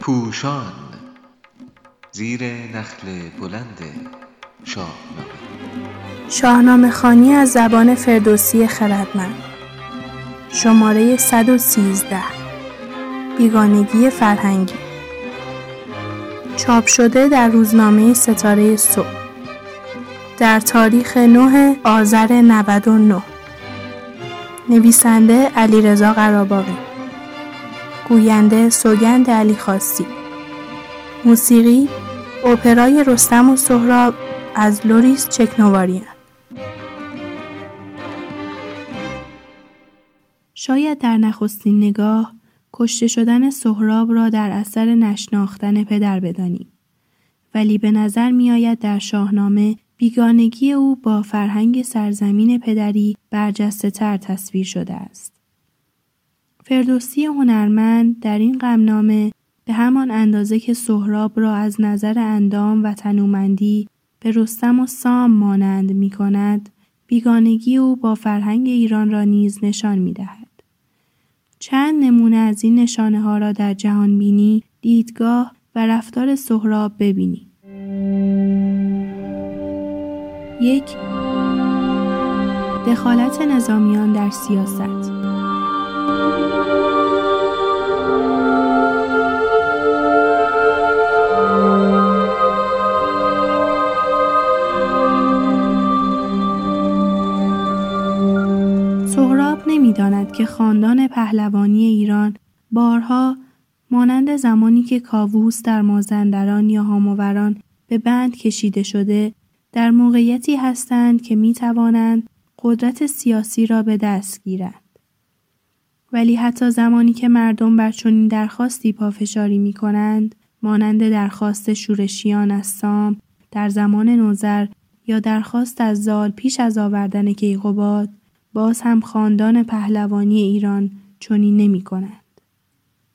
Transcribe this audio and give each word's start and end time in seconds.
پوشان 0.00 0.72
زیر 2.12 2.42
نخل 2.44 3.06
بلند 3.40 3.78
شاهنامه. 4.64 4.96
شاهنامه 6.28 6.90
خانی 6.90 7.32
از 7.32 7.52
زبان 7.52 7.94
فردوسی 7.94 8.66
خردمند. 8.66 9.34
شماره 10.48 11.16
113 11.16 12.16
بیگانگی 13.38 14.10
فرهنگی. 14.10 14.74
چاپ 16.56 16.86
شده 16.86 17.28
در 17.28 17.48
روزنامه 17.48 18.14
ستاره 18.14 18.76
صبح. 18.76 19.06
در 20.38 20.60
تاریخ 20.60 21.16
9 21.16 21.76
آذر 21.84 22.32
99 22.32 23.22
نویسنده 24.68 25.48
علیرضا 25.48 26.12
قراباقی. 26.12 26.76
گوینده 28.08 28.70
سوگند 28.70 29.30
علی 29.30 29.54
خاصی. 29.54 30.06
موسیقی 31.24 31.88
اپرای 32.44 33.04
رستم 33.06 33.50
و 33.50 33.56
سهراب 33.56 34.14
از 34.54 34.86
لوریس 34.86 35.28
چکنواریان 35.28 36.02
شاید 40.54 40.98
در 40.98 41.16
نخستین 41.16 41.78
نگاه 41.78 42.34
کشته 42.72 43.06
شدن 43.06 43.50
سهراب 43.50 44.12
را 44.12 44.28
در 44.28 44.50
اثر 44.50 44.94
نشناختن 44.94 45.84
پدر 45.84 46.20
بدانیم. 46.20 46.72
ولی 47.54 47.78
به 47.78 47.90
نظر 47.90 48.30
می 48.30 48.50
آید 48.50 48.78
در 48.78 48.98
شاهنامه 48.98 49.76
بیگانگی 50.02 50.72
او 50.72 50.96
با 50.96 51.22
فرهنگ 51.22 51.82
سرزمین 51.82 52.58
پدری 52.58 53.16
برجسته 53.30 53.90
تر 53.90 54.16
تصویر 54.16 54.64
شده 54.64 54.94
است. 54.94 55.40
فردوسی 56.64 57.24
هنرمند 57.24 58.20
در 58.20 58.38
این 58.38 58.58
غمنامه 58.58 59.32
به 59.64 59.72
همان 59.72 60.10
اندازه 60.10 60.60
که 60.60 60.74
سهراب 60.74 61.40
را 61.40 61.54
از 61.54 61.80
نظر 61.80 62.18
اندام 62.18 62.84
و 62.84 62.94
تنومندی 62.94 63.88
به 64.20 64.30
رستم 64.30 64.80
و 64.80 64.86
سام 64.86 65.30
مانند 65.30 65.92
می 65.92 66.10
کند، 66.10 66.68
بیگانگی 67.06 67.76
او 67.76 67.96
با 67.96 68.14
فرهنگ 68.14 68.68
ایران 68.68 69.10
را 69.10 69.24
نیز 69.24 69.58
نشان 69.62 69.98
می 69.98 70.12
دهد. 70.12 70.62
چند 71.58 72.04
نمونه 72.04 72.36
از 72.36 72.64
این 72.64 72.74
نشانه 72.74 73.20
ها 73.20 73.38
را 73.38 73.52
در 73.52 73.74
جهان 73.74 74.18
بینی، 74.18 74.62
دیدگاه 74.80 75.52
و 75.74 75.86
رفتار 75.86 76.34
سهراب 76.34 76.92
ببینید. 76.98 77.52
یک 80.62 80.96
دخالت 82.86 83.42
نظامیان 83.42 84.12
در 84.12 84.30
سیاست. 84.30 85.12
سهراب 99.06 99.58
نمی‌داند 99.66 100.32
که 100.32 100.46
خاندان 100.46 101.08
پهلوانی 101.08 101.84
ایران 101.84 102.36
بارها 102.70 103.36
مانند 103.90 104.36
زمانی 104.36 104.82
که 104.82 105.00
کاووس 105.00 105.62
در 105.62 105.82
مازندران 105.82 106.70
یا 106.70 106.82
هاماوران 106.82 107.56
به 107.86 107.98
بند 107.98 108.36
کشیده 108.36 108.82
شده 108.82 109.34
در 109.72 109.90
موقعیتی 109.90 110.56
هستند 110.56 111.22
که 111.22 111.36
می 111.36 111.54
توانند 111.54 112.30
قدرت 112.62 113.06
سیاسی 113.06 113.66
را 113.66 113.82
به 113.82 113.96
دست 113.96 114.44
گیرند. 114.44 114.74
ولی 116.12 116.36
حتی 116.36 116.70
زمانی 116.70 117.12
که 117.12 117.28
مردم 117.28 117.76
بر 117.76 117.90
چنین 117.90 118.28
درخواستی 118.28 118.92
پافشاری 118.92 119.58
می 119.58 119.72
کنند، 119.72 120.34
مانند 120.62 121.10
درخواست 121.10 121.72
شورشیان 121.72 122.50
از 122.50 122.66
سام 122.66 123.16
در 123.50 123.68
زمان 123.68 124.08
نوزر 124.08 124.66
یا 125.06 125.20
درخواست 125.20 125.80
از 125.80 126.02
زال 126.04 126.30
پیش 126.30 126.60
از 126.60 126.78
آوردن 126.78 127.32
کیقوباد 127.32 128.08
باز 128.52 128.80
هم 128.80 129.00
خاندان 129.00 129.62
پهلوانی 129.62 130.42
ایران 130.42 130.90
چنین 131.20 131.56
نمی 131.56 131.82
کنند. 131.82 132.40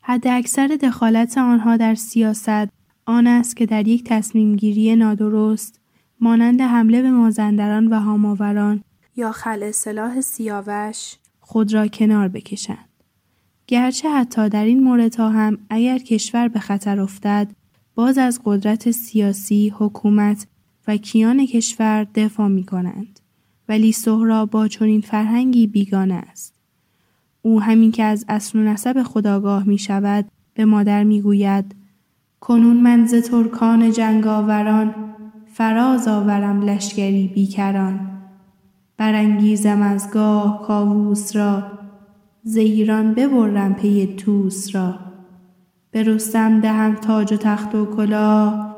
حد 0.01 0.27
اکثر 0.27 0.67
دخالت 0.67 1.37
آنها 1.37 1.77
در 1.77 1.95
سیاست 1.95 2.69
آن 3.05 3.27
است 3.27 3.55
که 3.57 3.65
در 3.65 3.87
یک 3.87 4.03
تصمیم 4.03 4.55
گیری 4.55 4.95
نادرست 4.95 5.76
مانند 6.21 6.61
حمله 6.61 7.01
به 7.01 7.11
مازندران 7.11 7.87
و 7.87 7.99
هاماوران 7.99 8.83
یا 9.15 9.31
خل 9.31 9.71
سلاح 9.71 10.21
سیاوش 10.21 11.15
خود 11.39 11.73
را 11.73 11.87
کنار 11.87 12.27
بکشند. 12.27 12.89
گرچه 13.67 14.09
حتی 14.09 14.49
در 14.49 14.65
این 14.65 14.83
موردها 14.83 15.29
هم 15.29 15.57
اگر 15.69 15.97
کشور 15.97 16.47
به 16.47 16.59
خطر 16.59 16.99
افتد 16.99 17.51
باز 17.95 18.17
از 18.17 18.41
قدرت 18.45 18.91
سیاسی، 18.91 19.73
حکومت 19.77 20.47
و 20.87 20.97
کیان 20.97 21.45
کشور 21.45 22.03
دفاع 22.03 22.47
می 22.47 22.63
کنند. 22.63 23.19
ولی 23.69 23.91
سهراب 23.91 24.49
با 24.49 24.67
چنین 24.67 25.01
فرهنگی 25.01 25.67
بیگانه 25.67 26.13
است. 26.13 26.53
او 27.41 27.61
همین 27.61 27.91
که 27.91 28.03
از 28.03 28.25
اصل 28.29 28.59
و 28.59 28.61
نسب 28.61 29.03
خداگاه 29.03 29.63
می 29.63 29.77
شود 29.77 30.25
به 30.53 30.65
مادر 30.65 31.03
می 31.03 31.21
گوید 31.21 31.75
کنون 32.39 32.77
من 32.77 33.05
ز 33.05 33.15
ترکان 33.15 33.91
جنگاوران 33.91 34.95
فراز 35.57 36.07
آورم 36.07 36.61
لشکری 36.61 37.27
بیکران. 37.27 37.99
برانگیزم 38.97 39.81
از 39.81 40.11
گاه 40.11 40.61
کاووس 40.67 41.35
را 41.35 41.63
ز 42.43 42.57
ایران 42.57 43.13
ببرم 43.13 43.73
پی 43.73 44.15
توس 44.17 44.75
را. 44.75 44.95
به 45.91 46.03
رستم 46.03 46.59
دهم 46.59 46.95
تاج 46.95 47.33
و 47.33 47.37
تخت 47.37 47.75
و 47.75 47.85
کلاه 47.85 48.75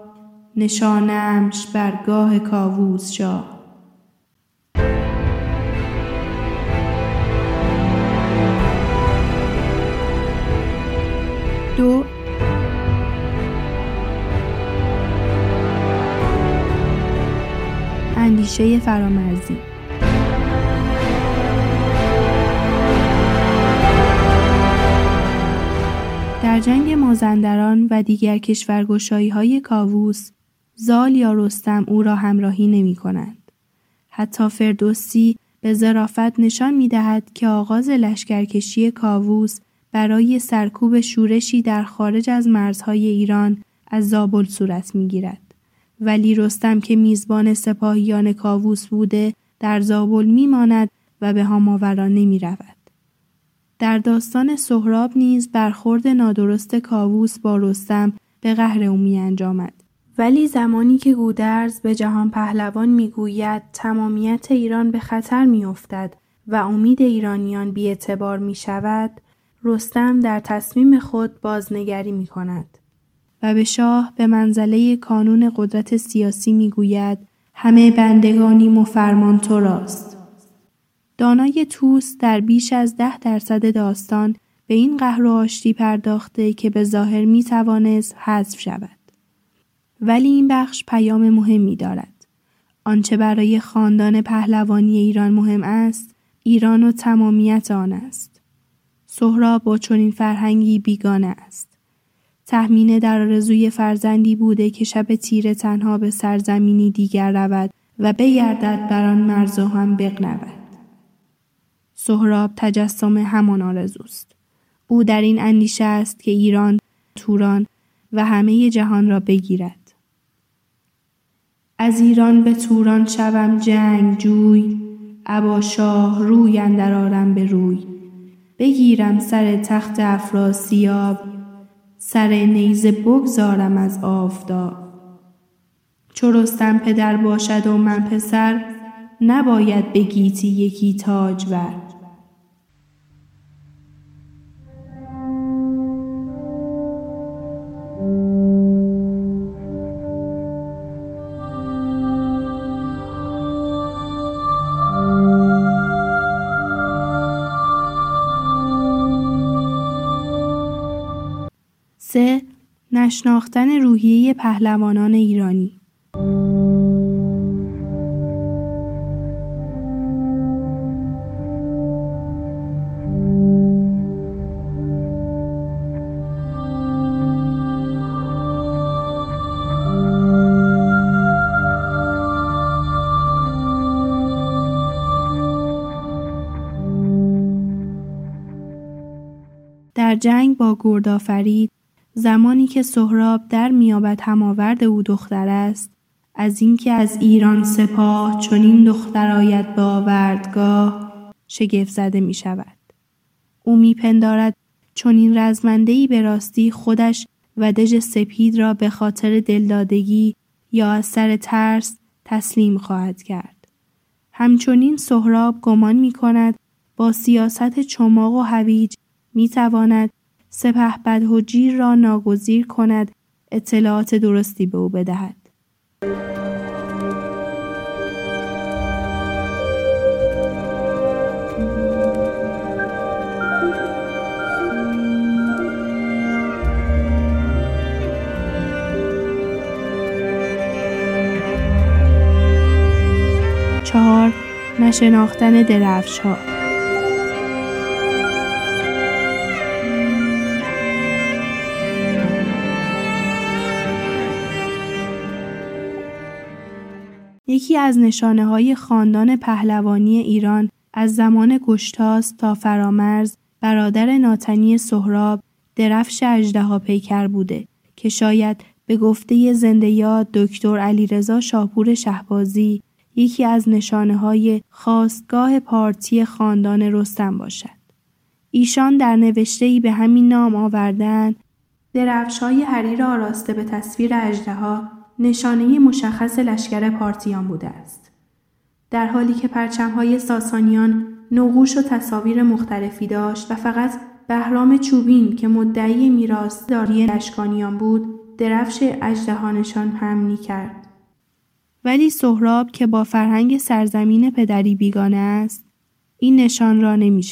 نشانمش 0.55 1.67
بر 1.67 1.99
گاه 2.05 2.39
کاووس 2.39 3.11
شاه. 3.11 3.58
اندیشه 18.59 18.79
فرامرزی 18.79 19.57
در 26.43 26.59
جنگ 26.59 26.91
مازندران 26.91 27.87
و 27.91 28.03
دیگر 28.03 28.37
کشورگشایی 28.37 29.29
های 29.29 29.61
کاووس 29.61 30.31
زال 30.75 31.15
یا 31.15 31.33
رستم 31.33 31.85
او 31.87 32.03
را 32.03 32.15
همراهی 32.15 32.67
نمی 32.67 32.95
کنند. 32.95 33.51
حتی 34.09 34.49
فردوسی 34.49 35.35
به 35.61 35.73
ظرافت 35.73 36.39
نشان 36.39 36.73
می 36.73 36.87
دهد 36.87 37.31
که 37.33 37.47
آغاز 37.47 37.89
لشکرکشی 37.89 38.91
کاووس 38.91 39.59
برای 39.91 40.39
سرکوب 40.39 40.99
شورشی 40.99 41.61
در 41.61 41.83
خارج 41.83 42.29
از 42.29 42.47
مرزهای 42.47 43.05
ایران 43.07 43.63
از 43.91 44.09
زابل 44.09 44.45
صورت 44.45 44.95
می 44.95 45.07
گیرد. 45.07 45.48
ولی 46.01 46.35
رستم 46.35 46.79
که 46.79 46.95
میزبان 46.95 47.53
سپاهیان 47.53 48.33
کاووس 48.33 48.87
بوده 48.87 49.33
در 49.59 49.81
زابل 49.81 50.25
میماند 50.25 50.89
و 51.21 51.33
به 51.33 51.43
هاماوران 51.43 52.13
نمی 52.13 52.39
رود. 52.39 52.79
در 53.79 53.97
داستان 53.97 54.55
سهراب 54.55 55.11
نیز 55.15 55.51
برخورد 55.51 56.07
نادرست 56.07 56.75
کاووس 56.75 57.39
با 57.39 57.57
رستم 57.57 58.13
به 58.41 58.53
قهر 58.53 58.83
او 58.83 58.97
می 58.97 59.19
انجامد. 59.19 59.73
ولی 60.17 60.47
زمانی 60.47 60.97
که 60.97 61.13
گودرز 61.15 61.81
به 61.81 61.95
جهان 61.95 62.29
پهلوان 62.29 62.89
می‌گوید 62.89 63.61
تمامیت 63.73 64.51
ایران 64.51 64.91
به 64.91 64.99
خطر 64.99 65.45
میافتد 65.45 66.13
و 66.47 66.55
امید 66.55 67.01
ایرانیان 67.01 67.71
بیاعتبار 67.71 68.39
می 68.39 68.55
شود، 68.55 69.11
رستم 69.63 70.19
در 70.19 70.39
تصمیم 70.39 70.99
خود 70.99 71.41
بازنگری 71.41 72.11
می 72.11 72.27
کند. 72.27 72.77
و 73.43 73.53
به 73.53 73.63
شاه 73.63 74.13
به 74.15 74.27
منزله 74.27 74.95
کانون 74.95 75.51
قدرت 75.55 75.97
سیاسی 75.97 76.53
می‌گوید 76.53 77.17
همه 77.53 77.91
بندگانی 77.91 78.67
و 78.67 78.83
فرمان 78.83 79.39
تو 79.39 79.59
راست. 79.59 80.17
دانای 81.17 81.67
توس 81.69 82.17
در 82.19 82.39
بیش 82.39 82.73
از 82.73 82.97
ده 82.97 83.17
درصد 83.17 83.75
داستان 83.75 84.35
به 84.67 84.75
این 84.75 84.97
قهر 84.97 85.23
و 85.23 85.31
آشتی 85.31 85.73
پرداخته 85.73 86.53
که 86.53 86.69
به 86.69 86.83
ظاهر 86.83 87.25
می 87.25 87.43
توانست 87.43 88.15
حذف 88.17 88.59
شود. 88.59 88.89
ولی 90.01 90.27
این 90.27 90.47
بخش 90.47 90.83
پیام 90.87 91.29
مهمی 91.29 91.75
دارد. 91.75 92.27
آنچه 92.85 93.17
برای 93.17 93.59
خاندان 93.59 94.21
پهلوانی 94.21 94.97
ایران 94.97 95.33
مهم 95.33 95.63
است، 95.63 96.15
ایران 96.43 96.83
و 96.83 96.91
تمامیت 96.91 97.71
آن 97.71 97.93
است. 97.93 98.41
سهراب 99.07 99.63
با 99.63 99.77
چنین 99.77 100.11
فرهنگی 100.11 100.79
بیگانه 100.79 101.35
است. 101.47 101.78
تهمینه 102.49 102.99
در 102.99 103.21
آرزوی 103.21 103.69
فرزندی 103.69 104.35
بوده 104.35 104.69
که 104.69 104.85
شب 104.85 105.15
تیره 105.15 105.53
تنها 105.53 105.97
به 105.97 106.09
سرزمینی 106.09 106.91
دیگر 106.91 107.31
رود 107.31 107.69
و 107.99 108.13
بگردد 108.17 108.87
بر 108.89 109.05
آن 109.05 109.17
مرز 109.17 109.59
هم 109.59 109.95
بغنود 109.95 110.47
سهراب 111.93 112.51
تجسم 112.55 113.17
همان 113.17 113.61
آرزوست. 113.61 114.31
او 114.87 115.03
در 115.03 115.21
این 115.21 115.39
اندیشه 115.39 115.83
است 115.83 116.23
که 116.23 116.31
ایران، 116.31 116.79
توران 117.15 117.65
و 118.13 118.25
همه 118.25 118.69
جهان 118.69 119.09
را 119.09 119.19
بگیرد. 119.19 119.93
از 121.77 122.01
ایران 122.01 122.43
به 122.43 122.53
توران 122.53 123.05
شوم 123.05 123.57
جنگ 123.57 124.17
جوی 124.17 124.77
ابا 125.25 125.61
شاه 125.61 126.23
روی 126.23 126.59
اندر 126.59 126.93
آرم 126.93 127.33
به 127.33 127.45
روی 127.45 127.83
بگیرم 128.59 129.19
سر 129.19 129.57
تخت 129.57 129.99
افراسیاب 129.99 131.38
سر 132.01 132.27
نیزه 132.27 132.91
بگذارم 132.91 133.77
از 133.77 134.03
آفتاب. 134.03 134.73
چو 136.13 136.31
رستم 136.31 136.77
پدر 136.77 137.17
باشد 137.17 137.67
و 137.67 137.77
من 137.77 137.99
پسر 137.99 138.65
نباید 139.21 139.93
به 139.93 139.99
گیتی 139.99 140.47
یکی 140.47 140.93
تاج 140.93 141.45
بر 141.45 141.88
نشناختن 163.09 163.69
روحیه 163.81 164.33
پهلوانان 164.33 165.13
ایرانی. 165.13 165.81
در 189.95 190.15
جنگ 190.15 190.57
با 190.57 190.77
گردآفرید 190.79 191.71
زمانی 192.19 192.67
که 192.67 192.81
سهراب 192.81 193.41
در 193.49 193.69
میابد 193.69 194.21
هماورد 194.21 194.83
او 194.83 195.03
دختر 195.03 195.47
است 195.47 195.91
از 196.35 196.61
اینکه 196.61 196.91
از 196.91 197.17
ایران 197.21 197.63
سپاه 197.63 198.39
چنین 198.39 198.83
دختر 198.83 199.31
آید 199.31 199.75
به 199.75 199.81
آوردگاه 199.81 201.13
شگفت 201.47 201.91
زده 201.91 202.19
می 202.19 202.33
شود. 202.33 202.77
او 203.63 203.75
میپندارد 203.75 204.55
چنین 204.93 205.37
رزمندهای 205.37 206.07
به 206.07 206.21
راستی 206.21 206.71
خودش 206.71 207.27
و 207.57 207.71
دژ 207.71 207.99
سپید 207.99 208.59
را 208.59 208.73
به 208.73 208.89
خاطر 208.89 209.39
دلدادگی 209.39 210.35
یا 210.71 210.91
از 210.91 211.05
سر 211.05 211.37
ترس 211.37 211.97
تسلیم 212.25 212.77
خواهد 212.77 213.23
کرد. 213.23 213.67
همچنین 214.33 214.97
سهراب 214.97 215.61
گمان 215.61 215.95
می 215.95 216.11
کند 216.11 216.55
با 216.97 217.11
سیاست 217.11 217.79
چماق 217.79 218.33
و 218.33 218.41
هویج 218.41 218.93
می 219.33 219.49
تواند 219.49 220.09
سپه 220.49 220.97
بدهجیر 221.05 221.77
را 221.77 221.95
ناگزیر 221.95 222.67
کند 222.67 223.11
اطلاعات 223.51 224.15
درستی 224.15 224.65
به 224.65 224.77
او 224.77 224.89
بدهد. 224.89 225.35
چهار 243.83 244.33
نشناختن 244.79 245.61
درفش 245.61 246.19
ها 246.19 246.58
یکی 257.69 257.77
از 257.77 257.97
نشانه 257.97 258.45
های 258.45 258.75
خاندان 258.75 259.35
پهلوانی 259.35 260.17
ایران 260.17 260.69
از 260.93 261.15
زمان 261.15 261.59
گشتاس 261.67 262.31
تا 262.31 262.53
فرامرز 262.53 263.35
برادر 263.61 264.17
ناتنی 264.17 264.77
سهراب 264.77 265.39
درفش 265.75 266.23
اژدها 266.23 266.79
پیکر 266.79 267.27
بوده 267.27 267.67
که 267.95 268.09
شاید 268.09 268.61
به 268.85 268.97
گفته 268.97 269.53
زنده 269.53 269.89
یاد 269.89 270.31
دکتر 270.31 270.79
علیرضا 270.79 271.39
شاپور 271.39 271.93
شهبازی 271.93 272.81
یکی 273.15 273.45
از 273.45 273.69
نشانه 273.69 274.17
های 274.17 274.61
خواستگاه 274.69 275.59
پارتی 275.59 276.25
خاندان 276.25 276.81
رستم 276.81 277.37
باشد. 277.37 277.79
ایشان 278.51 278.97
در 278.97 279.15
نوشته 279.15 279.79
به 279.83 279.91
همین 279.91 280.27
نام 280.27 280.55
آوردن 280.55 281.35
درفش 281.93 282.39
های 282.39 282.63
حریر 282.63 283.03
آراسته 283.03 283.53
به 283.53 283.63
تصویر 283.63 284.11
اجدها 284.13 284.98
نشانه 285.19 285.79
مشخص 285.79 286.39
لشکر 286.39 286.89
پارتیان 286.89 287.47
بوده 287.47 287.67
است. 287.67 288.11
در 288.91 289.07
حالی 289.07 289.33
که 289.33 289.47
پرچمهای 289.47 290.19
ساسانیان 290.19 291.07
نقوش 291.31 291.77
و 291.77 291.81
تصاویر 291.81 292.43
مختلفی 292.43 293.07
داشت 293.07 293.51
و 293.51 293.55
فقط 293.55 293.91
بهرام 294.27 294.77
چوبین 294.77 295.35
که 295.35 295.47
مدعی 295.47 296.09
میراث 296.09 296.65
داری 296.67 297.05
لشکانیان 297.05 297.77
بود 297.77 298.19
درفش 298.37 298.79
اجدهانشان 299.01 299.89
هم 299.89 300.37
کرد. 300.37 300.87
ولی 301.83 302.09
سهراب 302.09 302.71
که 302.71 302.87
با 302.87 303.03
فرهنگ 303.03 303.57
سرزمین 303.57 304.31
پدری 304.31 304.75
بیگانه 304.75 305.17
است 305.17 305.65
این 306.17 306.35
نشان 306.35 306.81
را 306.81 306.95
نمی 306.95 307.23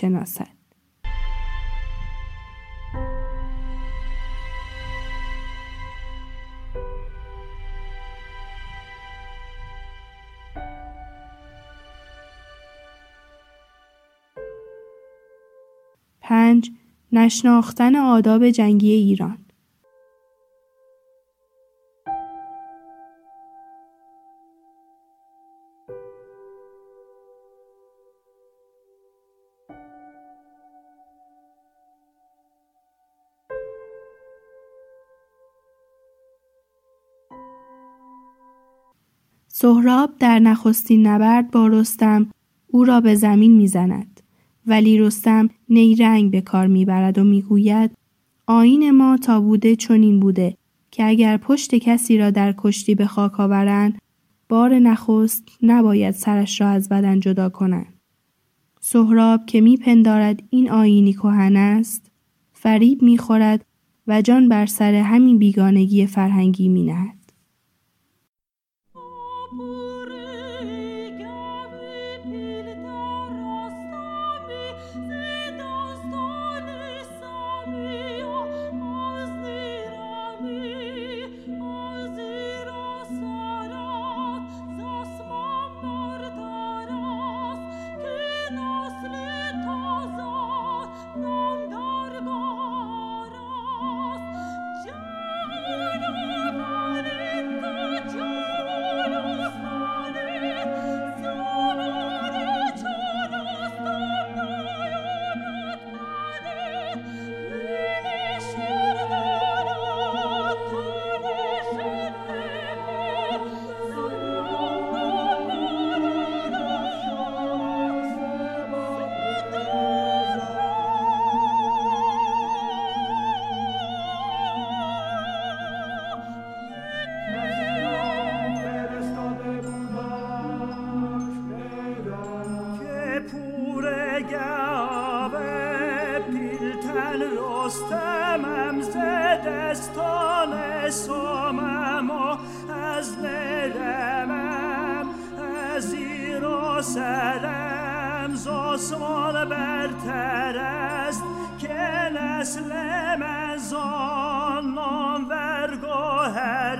پنج 16.27 16.71
نشناختن 17.11 17.95
آداب 17.95 18.49
جنگی 18.49 18.91
ایران 18.91 19.37
سهراب 39.47 40.17
در 40.19 40.39
نخستین 40.39 41.07
نبرد 41.07 41.51
با 41.51 41.67
رستم 41.67 42.31
او 42.67 42.83
را 42.83 43.01
به 43.01 43.15
زمین 43.15 43.55
می‌زند. 43.55 44.16
ولی 44.67 44.97
رستم 44.97 45.49
نیرنگ 45.69 46.31
به 46.31 46.41
کار 46.41 46.67
می‌برد 46.67 47.17
و 47.17 47.23
می‌گوید 47.23 47.91
آین 48.47 48.91
ما 48.91 49.17
تا 49.17 49.41
بوده 49.41 49.75
چنین 49.75 50.19
بوده 50.19 50.57
که 50.91 51.07
اگر 51.07 51.37
پشت 51.37 51.75
کسی 51.75 52.17
را 52.17 52.29
در 52.31 52.55
کشتی 52.57 52.95
به 52.95 53.05
خاک 53.05 53.39
آورند 53.39 53.97
بار 54.49 54.79
نخست 54.79 55.43
نباید 55.61 56.13
سرش 56.13 56.61
را 56.61 56.67
از 56.67 56.89
بدن 56.89 57.19
جدا 57.19 57.49
کنند. 57.49 57.93
سهراب 58.79 59.45
که 59.45 59.61
میپندارد 59.61 60.43
این 60.49 60.71
آینی 60.71 61.13
کهن 61.13 61.55
است 61.55 62.11
فریب 62.53 63.01
می‌خورد 63.01 63.65
و 64.07 64.21
جان 64.21 64.49
بر 64.49 64.65
سر 64.65 64.93
همین 64.93 65.37
بیگانگی 65.37 66.05
فرهنگی 66.05 66.69
مینهد. 66.69 67.26
perest 150.07 151.23
Ke 151.61 151.87
nesle 152.15 152.89
mezanam 153.21 155.21
vergo 155.31 156.03
her 156.35 156.76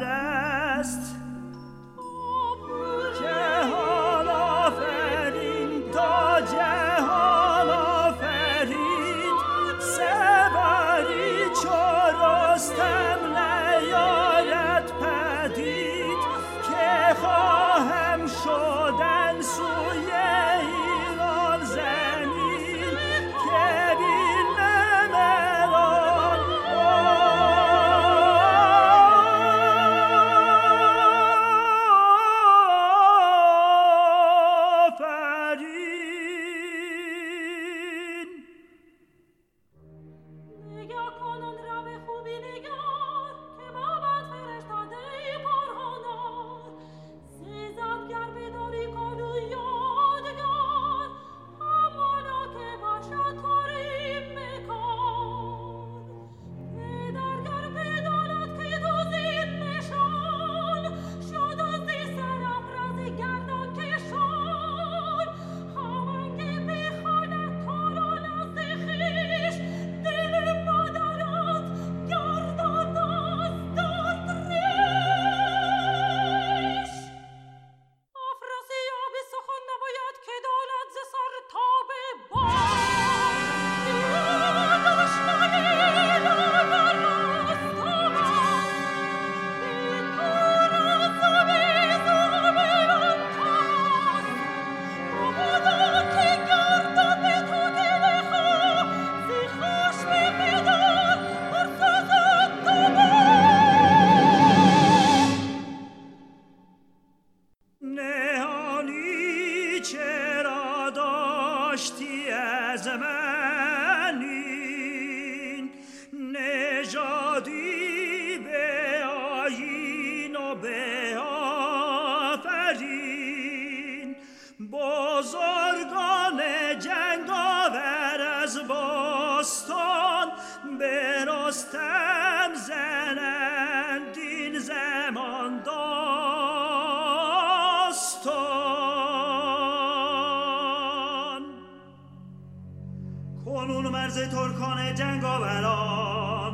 مرز 144.08 144.30
ترکان 144.30 144.96
جنگ 144.96 145.24
آوران 145.26 146.54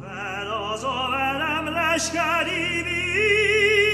فراز 0.00 0.84
آورم 0.84 1.68
لشکری 1.68 2.82
بی 2.82 3.93